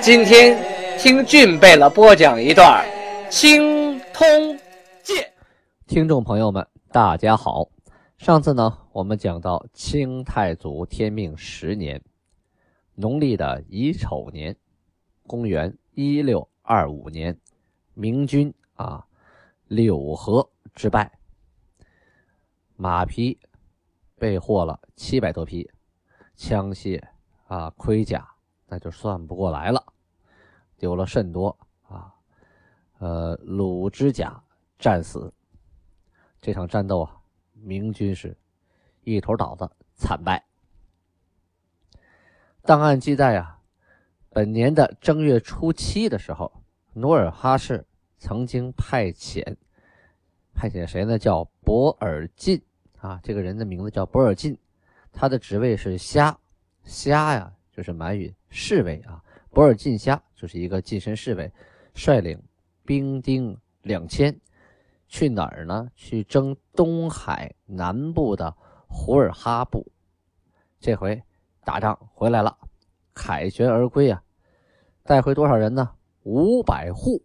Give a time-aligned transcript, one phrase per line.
[0.00, 0.56] 今天。
[0.98, 2.84] 听俊贝勒播讲一段
[3.30, 4.26] 《青通
[5.00, 5.16] 剑》，
[5.86, 7.68] 听众朋友们，大家好。
[8.16, 12.02] 上次呢，我们讲到清太祖天命十年，
[12.96, 14.56] 农历的乙丑年，
[15.24, 17.38] 公元一六二五年，
[17.94, 19.06] 明军啊
[19.68, 21.12] 柳河之败，
[22.74, 23.38] 马匹
[24.16, 25.70] 被获了七百多匹，
[26.34, 27.00] 枪械
[27.46, 28.28] 啊盔甲
[28.68, 29.84] 那就算不过来了。
[30.76, 32.14] 丢了甚多啊！
[32.98, 34.40] 呃，鲁之甲
[34.78, 35.32] 战死。
[36.40, 37.16] 这场战斗啊，
[37.52, 38.36] 明军是
[39.02, 40.44] 一头倒的惨败。
[42.62, 43.60] 档案记载啊，
[44.28, 46.52] 本年的正月初七的时候，
[46.92, 47.84] 努尔哈赤
[48.18, 49.56] 曾经派遣
[50.54, 51.18] 派遣谁呢？
[51.18, 52.62] 叫博尔进
[53.00, 54.56] 啊，这个人的名字叫博尔进，
[55.12, 56.38] 他的职位是虾
[56.84, 59.22] 虾呀，就是满语侍卫啊。
[59.50, 61.52] 博尔进虾就是一个近身侍卫，
[61.94, 62.40] 率领
[62.84, 64.38] 兵丁两千，
[65.08, 65.88] 去哪儿呢？
[65.96, 68.54] 去征东海南部的
[68.86, 69.90] 胡尔哈部。
[70.78, 71.20] 这回
[71.64, 72.56] 打仗回来了，
[73.14, 74.22] 凯旋而归啊！
[75.02, 75.90] 带回多少人呢？
[76.22, 77.24] 五百户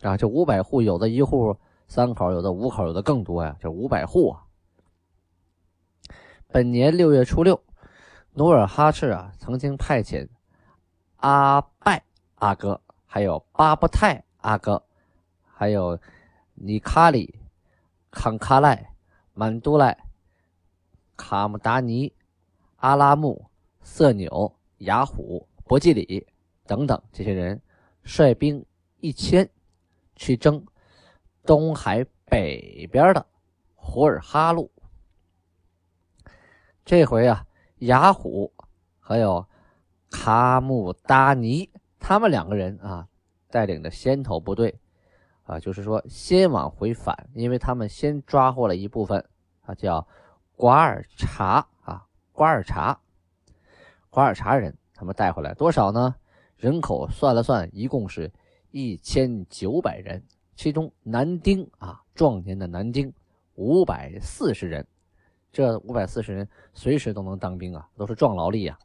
[0.00, 0.16] 啊！
[0.16, 3.56] 这五百户，有的一户三口，有的五口，有的更多呀！
[3.60, 4.44] 这五百户啊！
[6.48, 7.62] 本年六月初六，
[8.32, 10.28] 努尔哈赤啊，曾经派遣。
[11.24, 14.84] 阿拜阿哥，还有巴布泰阿哥，
[15.42, 15.98] 还有
[16.52, 17.40] 尼卡里、
[18.10, 18.92] 康卡赖、
[19.32, 20.04] 曼都赖、
[21.16, 22.12] 卡姆达尼、
[22.76, 23.50] 阿拉木、
[23.80, 26.26] 色纽、雅虎、博基里
[26.66, 27.58] 等等这些人，
[28.02, 28.62] 率兵
[29.00, 29.48] 一千
[30.16, 30.62] 去征
[31.46, 33.26] 东海北边的
[33.74, 34.70] 胡尔哈路。
[36.84, 37.46] 这回啊，
[37.78, 38.52] 雅虎
[39.00, 39.48] 还有。
[40.14, 43.08] 卡木达尼他们两个人啊，
[43.50, 44.78] 带领着先头部队
[45.42, 49.28] 啊，就是说先往回返，因为他们先抓获了一部分
[49.62, 50.06] 啊，叫
[50.54, 52.96] 瓜尔察啊，瓜尔察，
[54.08, 56.14] 瓜尔察人，他们带回来多少呢？
[56.56, 58.32] 人口算了算，一共是
[58.70, 60.22] 一千九百人，
[60.54, 63.12] 其中男丁啊，壮年的男丁
[63.56, 64.86] 五百四十人，
[65.52, 68.78] 这五百四十人随时都能当兵啊，都是壮劳力啊。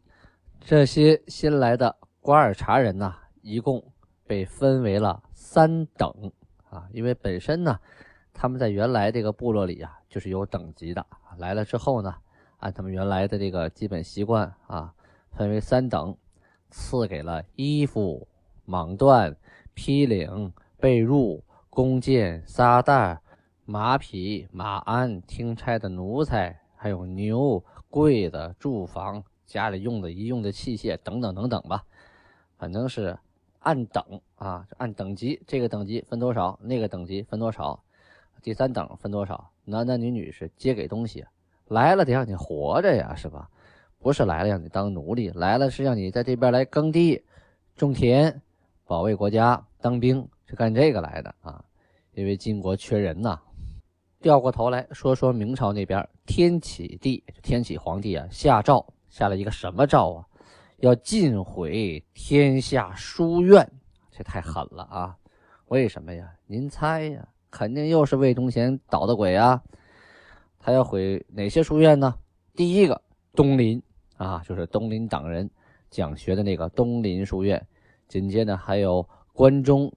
[0.62, 3.84] 这些新来的瓜尔察人呢，一共
[4.28, 6.32] 被分为了三等
[6.70, 7.80] 啊，因为本身呢，
[8.34, 11.04] 他们在原来这个部落里啊，就是有等级的。
[11.38, 12.14] 来了之后呢，
[12.58, 14.94] 按他们原来的这个基本习惯啊，
[15.32, 16.16] 分为三等，
[16.70, 18.28] 赐给了衣服、
[18.68, 19.36] 蟒缎、
[19.74, 23.20] 披领、被褥、弓箭、沙袋、
[23.66, 29.24] 马匹、马鞍、听差的奴才，还有牛、柜子、住房。
[29.50, 31.84] 家里用的一用的器械等等等等吧，
[32.60, 33.18] 反正是
[33.62, 37.84] 按等啊，按等级，这个等级分多少，那个等级分多少，
[38.44, 41.26] 第三等分多少，男男女女是皆给东西，
[41.68, 43.50] 来了得让你活着呀，是吧？
[43.98, 47.22] 不是来了让你当奴隶，来了是让你在这边来耕地、
[47.76, 48.40] 种田、
[48.86, 51.66] 保卫国家、当兵，是干这个来的啊。
[52.14, 53.40] 因为金国缺人呐。
[54.22, 58.86] 掉过头来说说明朝那边，天启帝，天启皇帝啊，下诏。
[59.10, 60.26] 下了一个什么诏啊？
[60.78, 63.70] 要尽毁天下书院，
[64.12, 65.18] 这太狠了啊！
[65.68, 66.32] 为什么呀？
[66.46, 67.28] 您猜呀？
[67.50, 69.62] 肯定又是魏忠贤捣的鬼啊！
[70.60, 72.16] 他要毁哪些书院呢？
[72.56, 73.02] 第一个
[73.34, 73.82] 东林
[74.18, 75.50] 啊，就是东林党人
[75.90, 77.68] 讲学的那个东林书院。
[78.08, 79.92] 紧接着还有关中、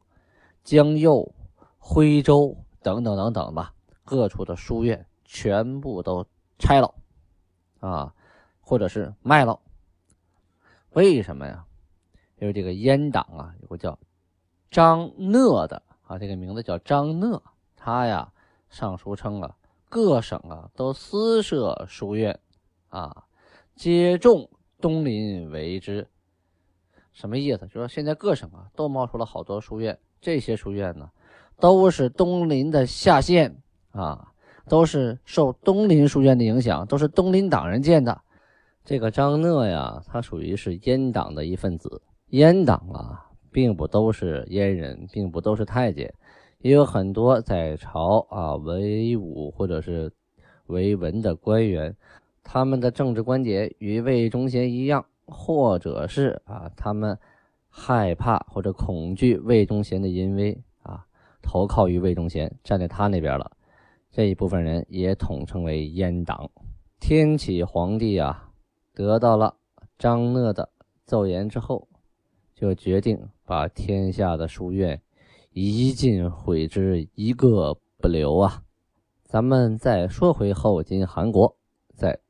[0.64, 1.34] 江右、
[1.78, 3.72] 徽州等等等等吧，
[4.04, 6.26] 各处的书院全部都
[6.58, 6.94] 拆了
[7.80, 8.14] 啊！
[8.72, 9.60] 或者是卖了，
[10.94, 11.66] 为什么呀？
[12.38, 13.98] 因为这个阉党啊，有个叫
[14.70, 17.42] 张讷的啊，这个名字叫张讷，
[17.76, 18.32] 他呀
[18.70, 19.54] 上书称啊，
[19.90, 22.40] 各省啊都私设书院
[22.88, 23.24] 啊，
[23.76, 24.48] 皆重
[24.80, 26.08] 东林为之。
[27.12, 27.66] 什么意思？
[27.66, 31.10] 就说现在各省啊都冒出了好多书院，这些书院呢
[31.60, 33.54] 都是东林的下线
[33.90, 34.32] 啊，
[34.66, 38.22] 都是受东林书院的影响，都是东林党人建的。
[38.84, 42.02] 这个张讷呀，他属于是阉党的一份子。
[42.30, 46.12] 阉党啊，并不都是阉人，并不都是太监，
[46.58, 50.12] 也有很多在朝啊为武或者是
[50.66, 51.94] 为文的官员，
[52.42, 57.16] 他们的政治观点与魏忠贤一样，或者是啊他们
[57.68, 61.04] 害怕或者恐惧魏忠贤的淫威啊，
[61.40, 63.50] 投靠于魏忠贤，站在他那边了。
[64.10, 66.50] 这一部分人也统称为阉党。
[67.00, 68.48] 天启皇帝啊，
[68.92, 69.56] 得到了
[69.98, 70.68] 张讷的
[71.04, 71.88] 奏言之后。
[72.54, 75.02] 就决定把天下的书院
[75.50, 78.62] 一尽毁之，一个不留啊！
[79.24, 81.56] 咱们再说回后金韩国，
[81.96, 82.20] 在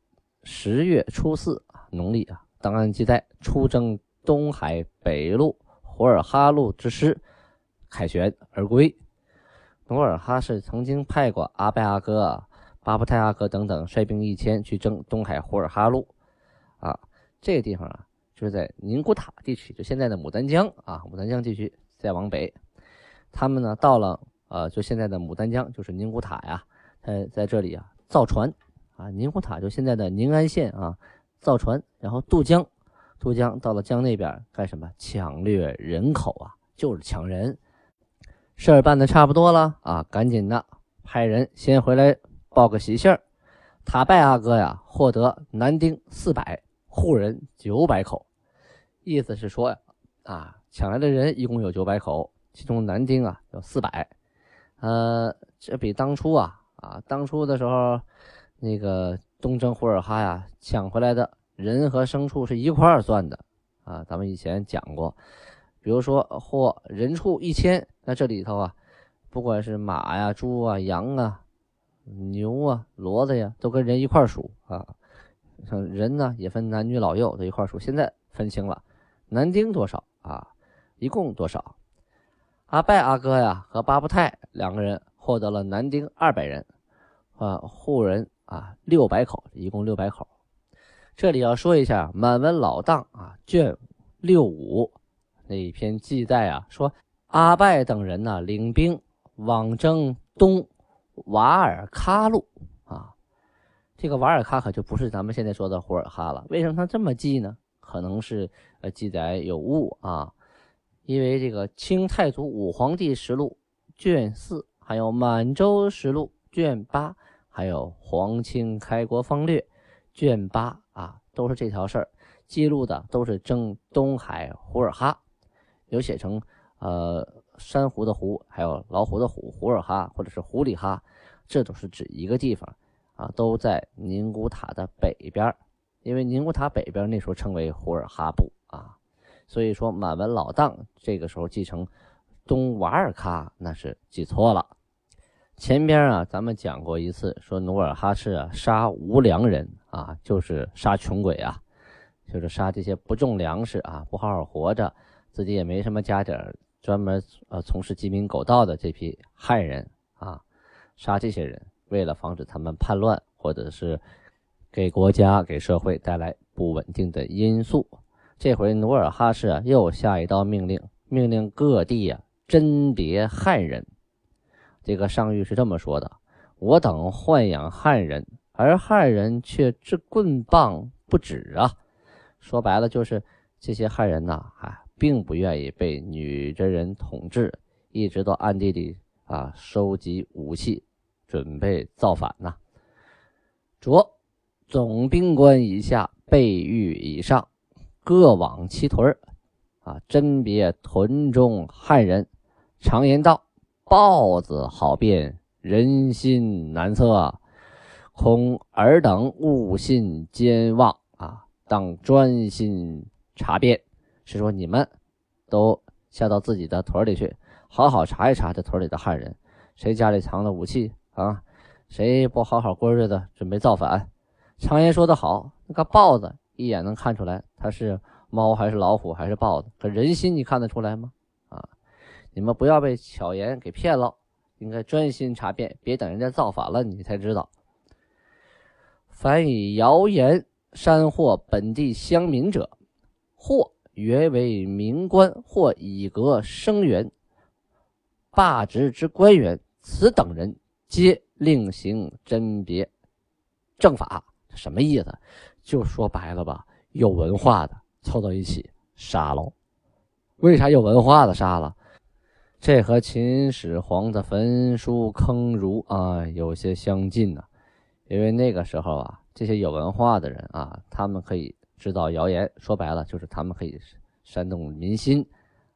[0.42, 7.20] 十月初四农历啊，档案记载出征东海北路胡尔哈路之师
[7.90, 8.96] 凯旋而归。
[9.88, 12.42] 努尔哈赤曾经派过阿拜阿哥、
[12.80, 16.08] 巴布泰阿哥等等率兵一千去征东海胡尔哈路，
[17.42, 18.06] 这个地方啊。
[18.34, 22.52] 就是在宁古塔地区，就现在的牡丹江啊，牡丹江地区再往北，
[23.30, 24.18] 他们呢到了
[24.48, 26.64] 呃，就现在的牡丹江，就是宁古塔呀，
[27.00, 28.52] 在在这里啊造船
[28.96, 30.98] 啊，宁古塔就现在的宁安县啊，
[31.38, 32.66] 造船，然后渡江，
[33.20, 34.90] 渡江到了江那边干什么？
[34.98, 37.56] 抢掠人口啊，就是抢人。
[38.56, 40.66] 事儿办的差不多了啊，赶紧的
[41.04, 42.16] 派人先回来
[42.48, 43.20] 报个喜信儿，
[43.84, 46.60] 塔拜阿哥呀获得男丁四百，
[46.94, 48.26] 户人九百口。
[49.02, 49.78] 意思是说呀，
[50.24, 54.06] 啊，抢来的人一共有九百口，其中南京啊有四百，
[54.78, 57.98] 呃，这比当初啊啊，当初的时候，
[58.60, 63.38] 那个东征呼尔哈呀，抢回来的人和牲畜是一块儿算的
[63.84, 64.04] 啊。
[64.04, 65.16] 咱们以前讲过，
[65.80, 68.74] 比如说或人畜一千，那这里头啊，
[69.30, 71.40] 不管是马呀、猪啊、羊啊、
[72.04, 74.86] 牛啊、骡子呀，都跟人一块数啊。
[75.68, 78.82] 像人呢，也分男女老幼都一块数，现在分清了。
[79.28, 80.48] 男丁多少啊？
[80.98, 81.76] 一共多少？
[82.66, 86.64] 阿拜阿哥呀和巴布泰两个人获得了男丁二百人，
[87.36, 90.26] 啊，户人啊六百口，一共六百口。
[91.14, 93.76] 这里要说一下《满文老档》啊卷
[94.18, 94.90] 六五
[95.46, 96.92] 那一篇记载啊，说
[97.26, 99.00] 阿拜等人呢领兵
[99.36, 100.66] 往征东
[101.26, 102.46] 瓦尔喀路，
[104.02, 106.44] 这个瓦尔喀可就不是咱们现在说的胡尔哈了。
[106.50, 107.56] 为什么他这么记呢？
[107.78, 108.50] 可能是
[108.80, 110.32] 呃记载有误啊，
[111.04, 113.56] 因为这个《清太祖武皇帝实录》
[113.96, 117.14] 卷四，还有《满洲实录》卷八，
[117.48, 119.60] 还有《皇清开国方略》
[120.12, 122.08] 卷八啊，都是这条事儿，
[122.48, 125.16] 记录的都是征东海胡尔哈，
[125.86, 126.42] 有写成
[126.80, 127.24] 呃
[127.56, 131.00] 珊瑚的湖，还有老虎的虎，胡尔哈或者是狐狸哈，
[131.46, 132.68] 这都是指一个地方
[133.14, 135.54] 啊，都在宁古塔的北边。
[136.02, 138.96] 因为宁古塔北边那时候称为胡尔哈部啊，
[139.46, 141.86] 所以说满文老档这个时候继承
[142.44, 144.66] 东瓦尔喀那是记错了。
[145.56, 151.62] 前边啊咱们讲过一次，说努尔哈赤啊杀无粮人啊，就是杀穷鬼啊，
[152.26, 154.92] 就是杀这些不种粮食啊、不好好活着、
[155.30, 160.40] 自己也没什么家底儿、专门呃从事鸡鸣狗盗的这批汉人啊，
[160.96, 164.00] 杀这些人，为了防止他们叛乱或者是。
[164.74, 167.86] 给国家、给社会带来不稳定的因素。
[168.38, 170.80] 这回努尔哈赤啊，又下一道命令，
[171.10, 173.86] 命令各地啊甄别汉人。
[174.82, 176.10] 这个上谕是这么说的
[176.58, 181.76] ：“我等豢养汉人，而汉人却持棍棒不止啊！”
[182.40, 183.22] 说白了就是
[183.60, 187.52] 这些汉人呐，啊，并不愿意被女真人统治，
[187.90, 190.82] 一直都暗地里啊收集武器，
[191.32, 192.56] 准备造反呐。
[193.80, 194.10] 着。
[194.68, 197.48] 总兵官以下，备御以上，
[198.04, 199.16] 各往其屯
[199.80, 202.26] 啊，甄别屯中汉人。
[202.78, 203.44] 常言道
[203.84, 207.38] ：“豹子好辨，人心难测。”
[208.12, 213.80] 恐尔等误信奸妄啊，当专心查辨。
[214.24, 214.86] 是说你们
[215.48, 217.34] 都下到自己的屯里去，
[217.68, 219.34] 好好查一查这屯里的汉人，
[219.76, 221.42] 谁家里藏了武器啊？
[221.88, 224.10] 谁不好好过日子，准备造反？
[224.56, 228.00] 常言说得好，那个豹子一眼能看出来它是
[228.30, 231.12] 猫还是老虎还是豹子，可人心你看得出来吗？
[231.50, 231.62] 啊，
[232.32, 234.14] 你们不要被巧言给骗了，
[234.56, 237.50] 应该专心查遍，别等人家造反了你才知道。
[239.08, 242.70] 凡以谣言煽惑本地乡民者，
[243.34, 247.10] 或原为民官，或以格声援
[248.30, 250.56] 罢职之官员，此等人
[250.92, 252.86] 皆另行甄别
[253.78, 254.22] 正法。
[254.54, 255.06] 什么意思？
[255.62, 259.50] 就说白了吧，有文化的凑到一起杀喽。
[260.36, 261.74] 为啥有文化的杀了？
[262.60, 267.42] 这和秦始皇的焚书坑儒啊有些相近呢。
[268.04, 273.80] 因为那个时候啊，这些有文化的人啊，他们可以制造谣言，说白了就是他们可以
[274.24, 275.26] 煽动民心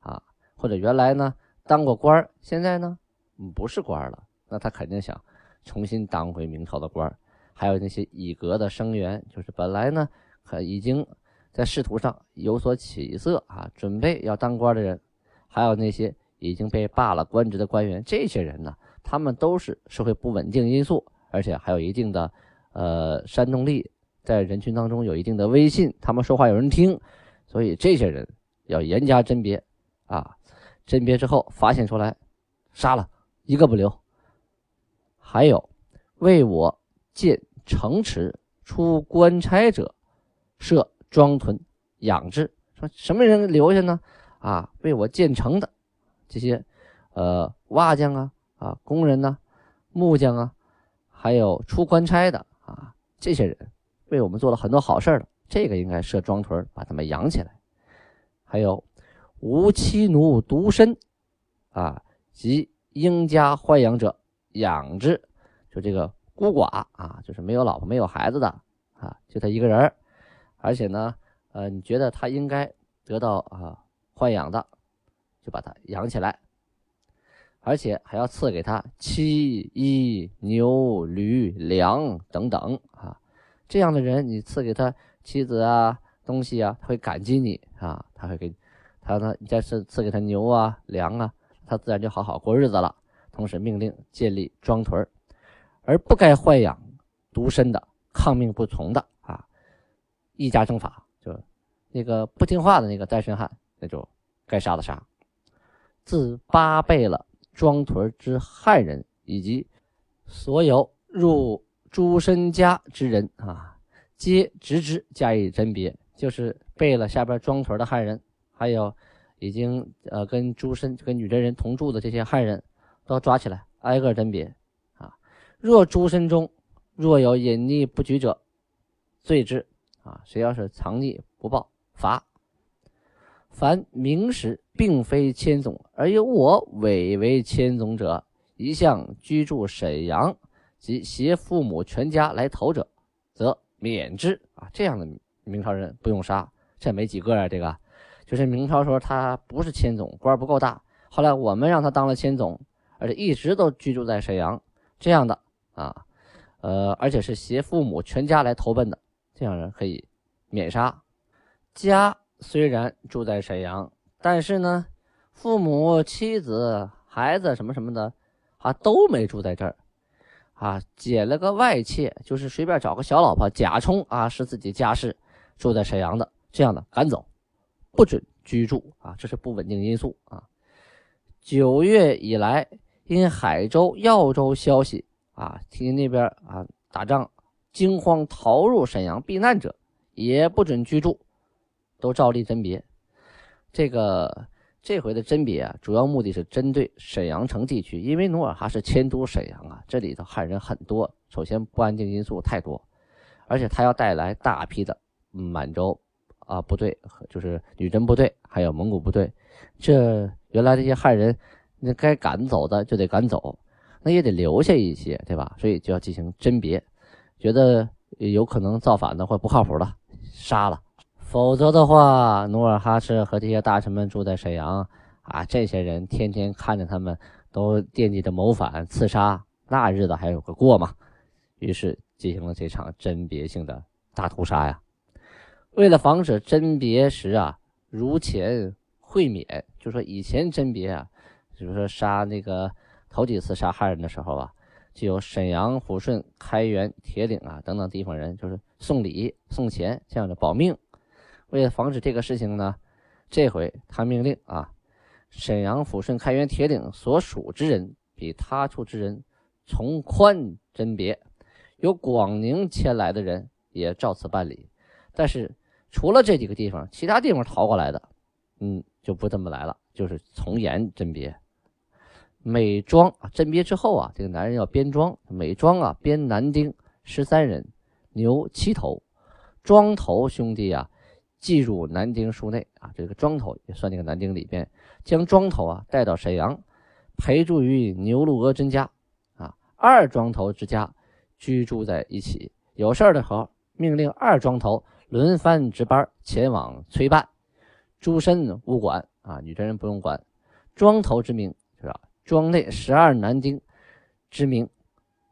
[0.00, 0.23] 啊。
[0.56, 1.32] 或者原来呢
[1.64, 2.99] 当过官现在呢
[3.54, 5.20] 不是官了，那他肯定想
[5.64, 7.12] 重新当回明朝的官
[7.52, 10.08] 还有那些已革的生员，就是本来呢
[10.42, 11.06] 可已经
[11.52, 15.00] 在仕途上有所起色啊，准备要当官的人，
[15.48, 16.14] 还有那些。
[16.38, 22.30] 已经被罢了官职的官员，这些人呢，他们都是社会不稳定因素，而且还有一定的
[22.72, 23.90] 呃煽动力，
[24.22, 27.00] 在人群当中有一定的威信，他们说话有人听，
[27.46, 28.28] 所以这些人
[28.66, 29.60] 要严加甄别
[30.04, 30.36] 啊，
[30.84, 32.14] 甄别之后发现出来，
[32.74, 33.08] 杀了
[33.44, 33.90] 一个不留。
[35.28, 35.68] 还有
[36.18, 36.80] 为我
[37.12, 39.92] 建城池出官差者，
[40.61, 41.59] 设庄屯
[41.99, 42.49] 养之。
[42.75, 43.99] 说什么人留下呢？
[44.38, 45.68] 啊，为我建城的。
[46.28, 46.64] 这些，
[47.14, 49.37] 呃，瓦匠啊，啊，工人呢，
[49.90, 50.52] 木匠啊，
[51.09, 53.73] 还有出官差的啊，这些人
[54.06, 55.26] 为我们做了很多好事了。
[55.49, 57.59] 这个应该设庄屯，把他们养起来。
[58.45, 58.83] 还有
[59.40, 60.97] 无妻奴独身，
[61.71, 62.00] 啊，
[62.33, 64.16] 及应家豢养者，
[64.58, 65.20] 养之。
[65.70, 68.48] 就这个孤寡啊，就是没有老婆没有孩子的
[68.94, 69.92] 啊，就他一个人
[70.58, 71.14] 而且呢，
[71.52, 72.72] 呃，你觉得他应该
[73.04, 73.78] 得到啊
[74.14, 74.66] 豢养的。
[75.44, 76.40] 就把他养起来，
[77.60, 83.16] 而且还要赐给他妻、衣、牛、驴、粮等等啊。
[83.68, 88.56] 这样的人，你赐给他妻子啊、东西啊，他会感激你啊，他会给你
[89.00, 89.36] 他呢。
[89.38, 91.32] 你再是赐给他牛啊、粮啊，
[91.64, 92.92] 他自然就好好过日子了。
[93.37, 95.07] 同时命令建立庄屯
[95.83, 96.81] 而不该豢养
[97.35, 99.47] 独身的、抗命不从的啊，
[100.37, 101.38] 一家征法，就
[101.90, 104.09] 那个不听话的那个单身汉，那就
[104.47, 105.00] 该杀的杀。
[106.02, 109.66] 自八倍了庄屯之汉人，以及
[110.26, 113.76] 所有入诸身家之人啊，
[114.16, 115.95] 皆直之加以甄别。
[116.16, 118.19] 就是背了下边庄屯的汉人，
[118.50, 118.97] 还有
[119.38, 122.62] 已经呃跟诸身跟女真人同住的这些汉人，
[123.06, 124.54] 都抓起来，挨个甄别
[124.98, 125.14] 啊。
[125.58, 126.50] 若诸身中
[126.94, 128.40] 若有隐匿不举者，
[129.22, 129.66] 罪之
[130.02, 130.20] 啊。
[130.25, 132.22] 谁要是藏匿不报，罚。
[133.48, 138.22] 凡明史并非千总，而由我伪为千总者，
[138.56, 140.36] 一向居住沈阳
[140.78, 142.86] 及携父母全家来投者，
[143.32, 144.68] 则免之啊。
[144.75, 145.08] 这样的
[145.44, 147.48] 明朝人不用杀，这没几个啊。
[147.48, 147.75] 这个
[148.26, 152.60] 就是明朝时候他不是千总，官不够大，后来我们让他当了千总，
[152.98, 154.62] 而且一直都居住在沈阳，
[154.98, 155.38] 这样的
[155.74, 156.06] 啊，
[156.60, 158.98] 呃，而且是携父母全家来投奔的，
[159.34, 160.06] 这样人可以
[160.48, 161.02] 免杀。
[161.74, 162.16] 家。
[162.40, 164.84] 虽然住在沈阳，但是呢，
[165.32, 168.12] 父母、妻子、孩子什么什么的
[168.58, 169.74] 啊，都没住在这儿，
[170.52, 175.16] 啊，捡了个外妾，就是随便找个小老婆，假充啊是自己家世，
[175.56, 177.26] 住在沈阳的，这样的赶走，
[177.90, 180.42] 不准居住啊，这是不稳定因素啊。
[181.40, 182.68] 九月以来，
[183.06, 187.30] 因海州、耀州消息啊，听那边啊打仗，
[187.72, 189.75] 惊慌逃入沈阳避难者，
[190.12, 191.20] 也不准居住。
[191.98, 192.84] 都照例甄别，
[193.72, 194.46] 这个
[194.82, 202.86] 这回的甄别啊，主要目的是针对沈阳城地区，因为努尔哈赤迁都沈阳啊，这里头汉人很多，首先不安定因素太多，
[203.46, 204.98] 而且他要带来大批的
[205.30, 205.98] 满洲
[206.40, 206.96] 啊部队，
[207.30, 209.32] 就是女真部队，还有蒙古部队，
[209.78, 211.34] 这原来这些汉人，
[211.78, 213.59] 那该赶走的就得赶走，
[214.02, 215.56] 那也得留下一些，对吧？
[215.59, 216.83] 所以就要进行甄别，
[217.38, 220.80] 觉得有可能造反的或不靠谱的，杀了。
[221.18, 224.88] 否则的话，努尔哈赤和这些大臣们住在沈阳
[225.23, 227.18] 啊，这些人天天看着他们
[227.50, 230.95] 都惦记着谋反、刺杀，那日子还有个过吗？
[231.59, 233.83] 于是进行了这场甄别性的
[234.14, 234.80] 大屠杀呀。
[235.73, 237.59] 为了防止甄别时啊
[237.90, 241.06] 如前会免，就说以前甄别啊，
[241.56, 242.70] 比如说杀那个
[243.08, 244.52] 头几次杀汉人的时候啊，
[244.94, 250.76] 就有沈阳、抚顺、开原、铁岭啊等等地方人，就是送礼、送钱这样的保命。
[251.48, 252.75] 为了防止这个事情呢，
[253.30, 254.70] 这回他命令啊，
[255.30, 259.22] 沈阳、抚顺、开原、铁岭所属之人，比他处之人
[259.64, 261.14] 从宽甄别；
[261.76, 264.68] 由广宁迁来的人也照此办理。
[265.12, 265.54] 但是
[265.90, 268.08] 除了这几个地方，其他地方逃过来的，
[268.60, 271.34] 嗯，就不这么来了，就是从严甄别。
[272.48, 276.72] 每庄啊，甄别之后啊，这个男人要编庄，每庄啊编男丁
[277.02, 277.66] 十三人，
[278.12, 279.02] 牛七头，
[279.64, 280.88] 庄头兄弟啊。
[281.40, 284.68] 寄入男丁数内啊，这个庄头也算这个男丁里边，
[285.04, 286.60] 将庄头啊带到沈阳，
[287.16, 288.88] 陪住于牛陆阿真家
[289.36, 290.94] 啊，二庄头之家
[291.38, 292.52] 居住在一起。
[292.74, 297.28] 有事儿的时候，命令二庄头轮番值班前往催办，
[297.98, 300.24] 诸身勿管啊，女真人不用管。
[300.76, 301.65] 庄头之名是吧？
[302.26, 303.61] 庄内十二男丁
[304.33, 304.68] 之名，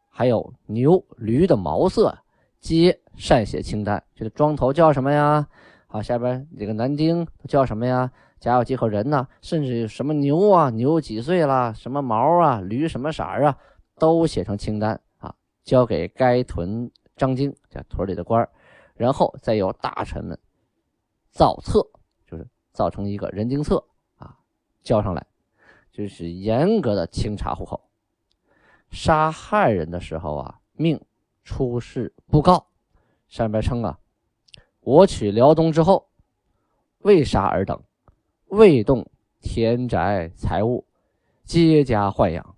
[0.08, 2.16] 还有牛驴的毛色，
[2.60, 4.00] 皆善写清单。
[4.14, 5.48] 这个庄头叫什么呀？
[5.88, 8.12] 好，下边这个男丁叫什么呀？
[8.38, 9.26] 家有几口人呢？
[9.42, 11.74] 甚至什么牛啊，牛几岁了？
[11.74, 12.60] 什么毛啊？
[12.60, 13.58] 驴什么色啊？
[13.98, 15.34] 都写成清单啊，
[15.64, 18.48] 交给该屯张京，这屯里的官
[18.94, 20.38] 然后再由大臣们
[21.32, 21.84] 造册，
[22.24, 23.84] 就是造成一个人丁册
[24.16, 24.36] 啊，
[24.84, 25.26] 交上来，
[25.94, 27.80] 就是严格的清查户口。
[28.90, 31.00] 杀汉人的时候啊，命
[31.44, 32.66] 出示布告，
[33.28, 34.00] 上边称啊。
[34.80, 36.08] 我取辽东之后，
[36.98, 37.80] 未杀尔等，
[38.46, 39.08] 未动
[39.40, 40.84] 田宅财物，
[41.44, 42.56] 皆加豢养。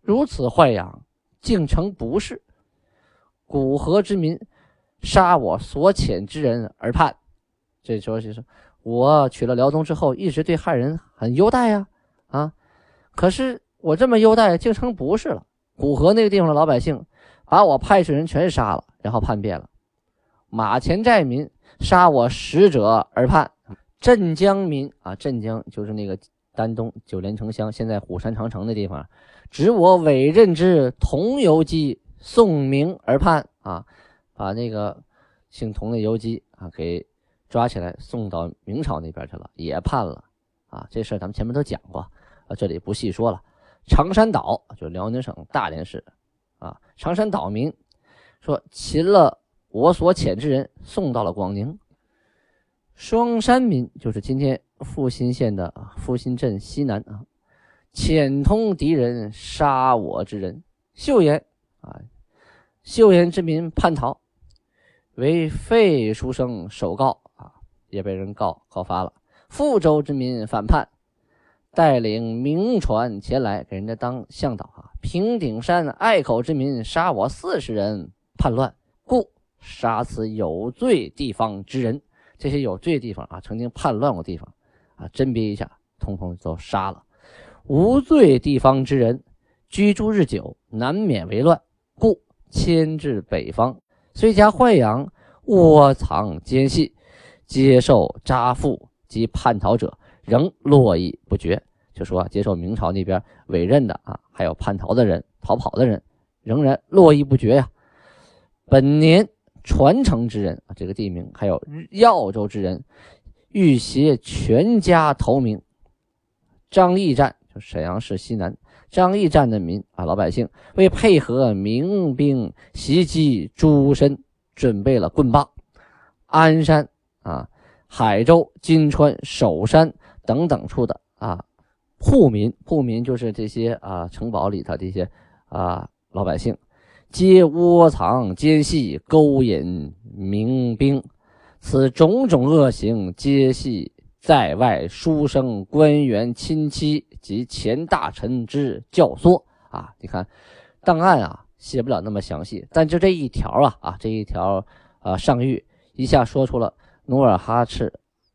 [0.00, 1.04] 如此豢养，
[1.40, 2.42] 竟成不是。
[3.46, 4.36] 古河之民
[5.00, 7.16] 杀我所遣之人而叛。
[7.84, 8.44] 这时候就是
[8.82, 11.86] 我取了辽东之后，一直对汉人很优待呀，
[12.28, 12.52] 啊，
[13.14, 15.46] 可是我这么优待，竟成不是了。
[15.76, 17.04] 古河那个地方的老百姓，
[17.46, 19.68] 把我派去人全杀了，然后叛变了。
[20.48, 21.50] 马前寨民。
[21.80, 23.50] 杀我使者而叛，
[23.98, 26.16] 镇江民啊，镇江就是那个
[26.52, 29.04] 丹东九连城乡，现在虎山长城的地方，
[29.50, 33.84] 指我委任之同游击宋明而叛啊，
[34.34, 35.02] 把那个
[35.50, 37.04] 姓童的游击啊给
[37.48, 40.22] 抓起来送到明朝那边去了，也叛了
[40.68, 40.86] 啊。
[40.88, 42.06] 这事儿咱们前面都讲过
[42.48, 43.42] 啊，这里不细说了。
[43.86, 46.04] 长山岛就辽宁省大连市
[46.58, 47.72] 啊，长山岛民
[48.40, 49.38] 说擒了。
[49.68, 51.76] 我所遣之人送到了广宁，
[52.94, 57.26] 双山民就是今天阜新县的阜新镇西南啊，
[57.92, 60.62] 潜通敌人杀我之人，
[60.94, 61.44] 秀岩
[61.80, 62.00] 啊，
[62.84, 64.20] 秀岩之民叛逃，
[65.16, 67.54] 为废书生首告啊，
[67.88, 69.12] 也被人告告发了。
[69.48, 70.88] 富州之民反叛，
[71.74, 74.90] 带领名船前来给人家当向导啊。
[75.00, 79.30] 平顶山隘口之民杀我四十人，叛乱故。
[79.60, 82.02] 杀此有罪地方之人，
[82.36, 84.46] 这些有罪地方啊，曾经叛乱过地方
[84.96, 87.02] 啊，甄别一下，通通都杀了。
[87.66, 89.24] 无罪地方之人，
[89.70, 91.58] 居住日久，难免为乱，
[91.94, 93.80] 故迁至北方。
[94.12, 95.10] 虽加豢养，
[95.46, 96.94] 窝藏奸细，
[97.46, 101.62] 接受扎缚及叛逃者，仍络绎不绝。
[101.92, 106.02] 就说接受明朝那边委任的啊，还有叛逃的人、逃跑的人，
[106.42, 107.70] 仍然络绎不绝呀。
[108.66, 109.28] 本年。
[109.66, 111.58] 传承之人啊，这个地名还有
[111.92, 112.84] 耀州之人，
[113.48, 115.58] 欲携全家投明。
[116.68, 118.54] 张义站就沈阳市西南
[118.90, 124.22] 张义站的民啊，老百姓为配合明兵袭击诸身，
[124.54, 125.48] 准备了棍棒。
[126.26, 126.86] 鞍山
[127.22, 127.48] 啊、
[127.86, 129.94] 海州、金川、首山
[130.26, 131.44] 等等处的啊
[131.98, 135.08] 户民，户民就是这些啊城堡里头这些
[135.46, 136.56] 啊老百姓。
[137.10, 141.00] 皆窝藏奸细，勾引民兵，
[141.60, 149.94] 此种种恶行，皆系在外书生、官员、亲戚及前大臣之教唆啊！
[150.00, 150.26] 你看，
[150.80, 154.66] 档案啊写不了那么详细，但就这一条啊啊，这一条
[154.98, 157.92] 啊上谕一下说出了努尔哈赤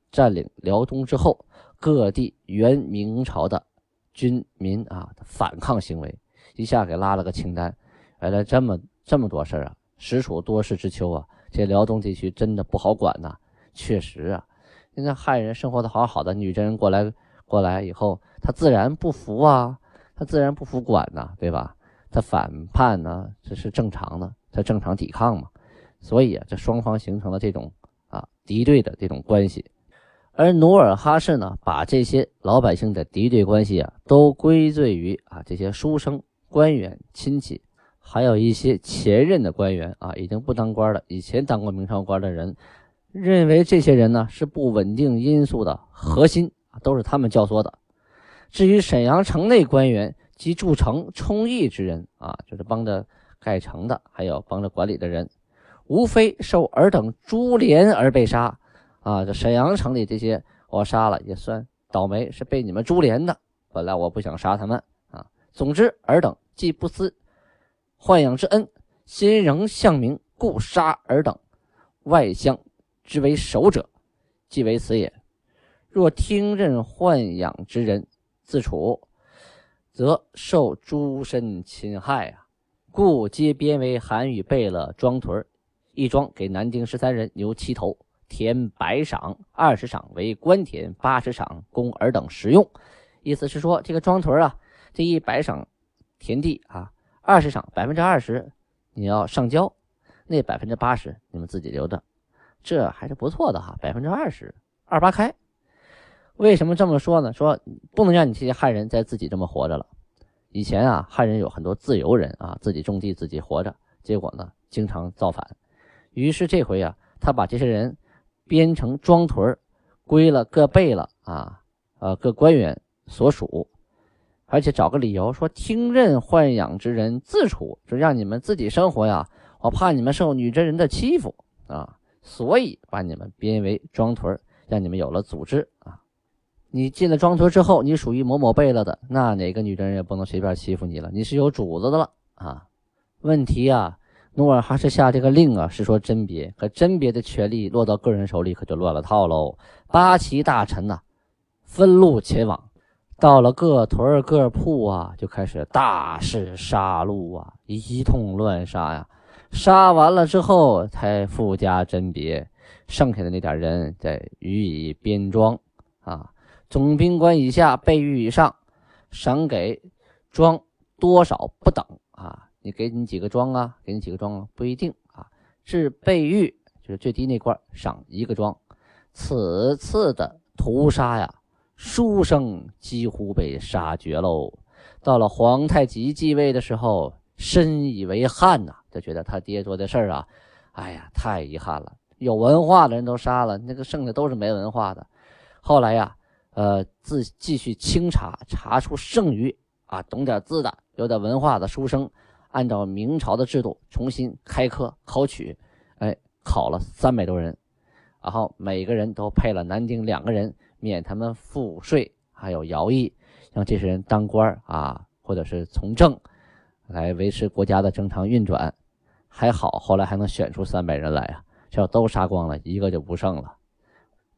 [0.09, 1.45] 占领辽东之后，
[1.79, 3.65] 各地原明朝的
[4.13, 6.19] 军民啊反抗行为，
[6.55, 7.73] 一下给拉了个清单。
[8.21, 9.75] 原来这么这么多事儿啊！
[9.97, 11.25] 实属多事之秋啊！
[11.49, 13.33] 这辽东地区真的不好管呐。
[13.73, 14.45] 确实啊，
[14.93, 17.13] 现在汉人生活的好好的，女真人过来
[17.45, 19.79] 过来以后，他自然不服啊，
[20.15, 21.75] 他自然不服管呐，对吧？
[22.11, 25.47] 他反叛呢，这是正常的，他正常抵抗嘛。
[26.01, 27.71] 所以啊，这双方形成了这种
[28.09, 29.63] 啊敌对的这种关系。
[30.39, 37.61] 而努尔哈赤呢，把这些老百姓的敌对关系啊，都归罪于啊这些书生、官员、亲戚。
[37.99, 42.55] 还有一些前任的官员啊，已经不当官了，以前当过明朝官的人，
[43.11, 47.73] 认为这些人呢是不稳定因素的核心啊，都是他们教唆的。
[48.49, 53.05] 至于沈阳城内官员及筑城充役之人啊，就是帮着
[53.41, 55.29] 盖城的，还有帮着管理的人，
[55.87, 58.57] 无非受尔等株连而被杀
[59.09, 59.25] 啊。
[59.25, 63.39] 这沈阳城里这些我杀了也算倒霉，是被你们株连的。
[63.71, 65.25] 本来我不想杀他们啊。
[65.51, 67.15] 总之，尔等既不思。
[67.99, 68.67] 豢养之恩，
[69.05, 71.37] 心仍向明，故杀尔等
[72.03, 72.57] 外乡
[73.03, 73.89] 之为首者，
[74.47, 75.11] 即为此也。
[75.89, 78.05] 若听任豢养之人
[78.43, 79.01] 自处，
[79.91, 82.45] 则受诸身侵害啊！
[82.91, 85.45] 故皆编为韩愈贝勒庄屯
[85.91, 87.97] 一庄给南丁十三人牛七头，
[88.29, 92.69] 田百赏，二十赏为官田，八十赏供尔等食用。
[93.21, 94.55] 意思是说，这个庄屯啊，
[94.93, 95.67] 这一百赏
[96.19, 98.51] 田地啊，二十赏百分之二十
[98.93, 99.73] 你要上交，
[100.27, 102.01] 那百分之八十你们自己留着，
[102.63, 105.33] 这还是不错的哈，百分之二十二八开。
[106.37, 107.33] 为什么这么说呢？
[107.33, 107.59] 说
[107.93, 109.85] 不能让你这些汉人再自己这么活着了。
[110.51, 115.57] 以前啊，汉人有很多自由人啊，自己种地自己活着，结果呢，经常造反。
[116.11, 117.97] 于是这回啊，他把这些人
[118.49, 119.55] 编成庄屯
[120.05, 121.61] 归了各贝勒啊，
[121.99, 123.69] 呃，各官员所属，
[124.47, 129.29] 而且找个理由说听任豢养之人自处，就让你们自己生活呀。
[129.61, 131.35] 我怕你们受女真人的欺负
[131.67, 136.01] 啊，所以把你们编为庄屯让你们有了组织啊。
[136.71, 142.65] 你进了庄屯之后，你属于某某贝勒的，那哪个女真人也不能随便欺负你了，你是有主子的了啊。
[143.21, 143.98] 问题啊，
[144.35, 149.57] 努尔哈赤下这个令啊，是说甄别，可甄别的权力落到个人手里，可就乱了套喽。
[149.87, 151.01] 八旗大臣呐，
[151.63, 152.69] 分路前往，
[153.19, 159.07] 到了各屯各铺啊，就开始大肆杀戮啊，一通乱杀呀。
[159.51, 162.47] 杀完了之后，才附加甄别，
[162.87, 165.57] 剩下的那点人再予以编装
[166.01, 166.29] 啊。
[166.69, 168.55] 总兵官以下，备御以上，
[169.09, 169.81] 赏给
[170.29, 170.61] 庄
[170.99, 172.48] 多少不等啊！
[172.71, 173.77] 给你几个庄啊？
[173.83, 174.47] 给你几个庄啊？
[174.55, 175.27] 不一定啊。
[175.63, 176.49] 至备御
[176.81, 178.55] 就是最低那块，赏一个庄。
[179.13, 181.33] 此次的屠杀呀，
[181.75, 184.53] 书生几乎被杀绝喽。
[185.01, 190.27] 到了皇太极继位的时候，深以为憾呐，就觉得他爹做的事儿啊，
[190.73, 191.93] 哎呀，太遗憾了。
[192.17, 195.05] 有文化的人都杀了，那个剩下都是没文化的。
[195.61, 196.15] 后来呀。
[196.55, 199.55] 呃，自继续清查，查出剩余
[199.85, 202.09] 啊，懂点字的、有点文化的书生，
[202.49, 205.57] 按照明朝的制度重新开科考取，
[205.99, 207.55] 哎，考了三百多人，
[208.21, 213.13] 然后每个人都配了男丁两个人，免他们赋税，还有徭役，
[213.51, 216.19] 让这些人当官啊，或者是从政，
[216.87, 218.73] 来维持国家的正常运转。
[219.27, 223.55] 还好，后来还能选出三百人来啊，这要都杀光了，一个就不剩了。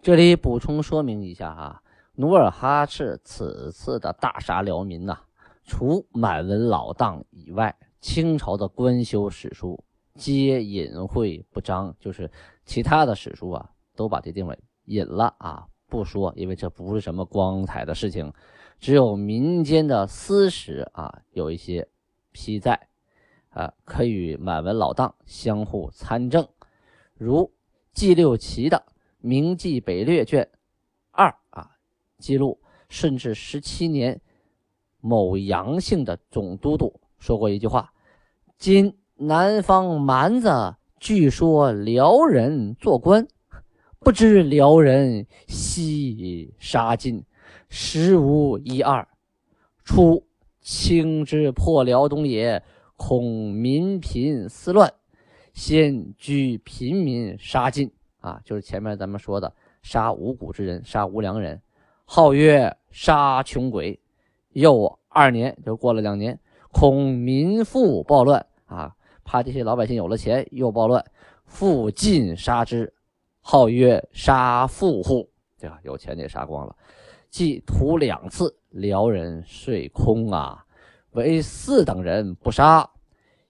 [0.02, 1.82] 这里补充说明一下啊。
[2.15, 5.17] 努尔哈赤此次的大杀辽民呐，
[5.63, 9.81] 除满文老档以外，清朝的官修史书
[10.15, 12.29] 皆隐晦不彰，就是
[12.65, 18.33] 其他的史书啊，都把这地方隐了啊，不说，因为这不是什么光彩的事情。
[18.79, 21.87] 只有民间的私史啊，有一些
[22.31, 22.89] 批载，
[23.49, 26.47] 啊，可与满文老档相互参证，
[27.13, 27.53] 如
[27.93, 28.77] 纪六奇的
[29.19, 30.49] 《明记北略》卷
[31.11, 31.77] 二啊。
[32.17, 32.59] 记录
[32.89, 34.19] 顺治十七年，
[34.99, 37.93] 某杨姓的总督督说过一句话
[38.57, 43.27] ：“今南方蛮子据说辽人做官，
[43.99, 47.23] 不知辽人悉杀尽，
[47.69, 49.07] 实无一二。
[49.84, 50.25] 初
[50.62, 52.63] 清之破辽东也，
[52.97, 54.91] 恐民贫思乱，
[55.53, 57.91] 先居贫民杀尽。
[58.19, 59.53] 啊，就是前面咱们说的
[59.84, 61.62] 杀无辜之人，杀无良人。”
[62.05, 63.99] 号曰杀穷鬼，
[64.53, 66.38] 又二年就过了两年，
[66.71, 71.03] 恐民富暴乱啊，怕这些老百姓有了钱又暴乱，
[71.45, 72.93] 复尽杀之。
[73.39, 75.29] 号曰杀富户，
[75.60, 75.79] 对吧？
[75.84, 76.75] 有钱也杀光了。
[77.29, 80.65] 既屠两次，辽人遂空啊，
[81.12, 82.89] 为四等人不杀，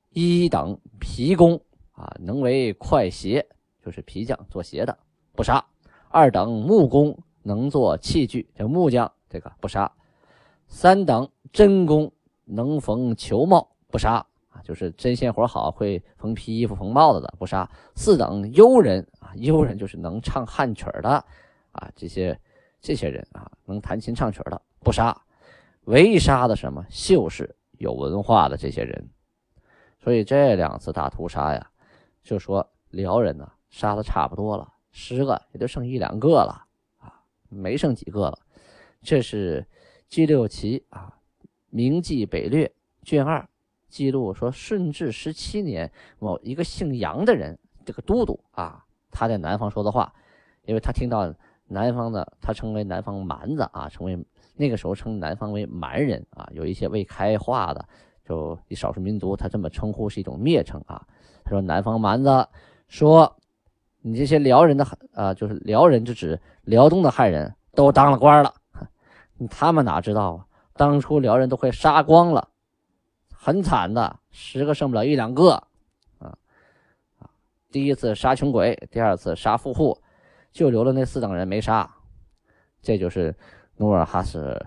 [0.09, 3.45] 一等皮工啊，能为快鞋，
[3.83, 4.97] 就是皮匠做鞋的
[5.33, 5.63] 不杀；
[6.09, 7.17] 二等木工。
[7.43, 9.91] 能做器具，叫木匠，这个不杀；
[10.67, 12.13] 三等针工，
[12.51, 21.09] 能缝球帽，不杀啊，就是针线活好，会缝皮衣服、缝帽子的，不杀；四等幽人啊，幽人就是能唱汉曲的
[21.71, 22.37] 啊，这些
[22.81, 25.15] 这些人啊，能弹琴唱曲的，不杀；
[25.85, 29.09] 唯一杀的什么秀士，有文化的这些人。
[29.97, 31.71] 所以这两次大屠杀呀，
[32.23, 37.21] 就说辽人呢，杀的差不多了，十个也就剩一两个了啊。
[37.49, 38.39] 没剩几个了，
[39.01, 39.65] 这是
[40.09, 41.13] 纪六奇啊，
[41.71, 42.67] 《明记北略》
[43.03, 43.49] 卷二
[43.89, 50.13] 记录说，顺治十七年，某一个姓杨的人，这个都督啊，他在南方说的话，
[50.63, 51.33] 因为他听到
[51.67, 54.23] 南方的，他称为南方蛮子啊，成为
[54.55, 57.85] 那个时候称南方为蛮人啊，有一些未开化的，
[58.23, 61.05] 就少数民族，他这么称呼是一种蔑称啊。
[61.43, 62.47] 他说南方蛮子
[62.87, 63.37] 说，
[64.01, 68.53] 你这些辽人的啊，就是辽人，就指辽东的汉人都当了官了。
[69.49, 70.45] 他们哪知道啊？
[70.73, 72.49] 当初辽人都快杀光了，
[73.33, 75.67] 很惨的，十个剩不了一两个啊
[77.19, 77.29] 啊！
[77.71, 80.01] 第一次杀穷鬼，第二次杀富户，
[80.51, 81.89] 就留了那四等人没杀。
[82.81, 83.35] 这就是
[83.75, 84.65] 努尔哈赤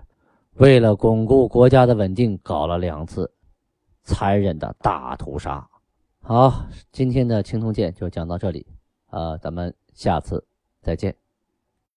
[0.53, 3.33] 为了巩固国家的稳定，搞了两次
[4.03, 5.67] 残忍的大屠杀。
[6.21, 8.65] 好，今天的青铜剑就讲到这里，
[9.09, 10.45] 呃，咱们下次
[10.81, 11.24] 再见。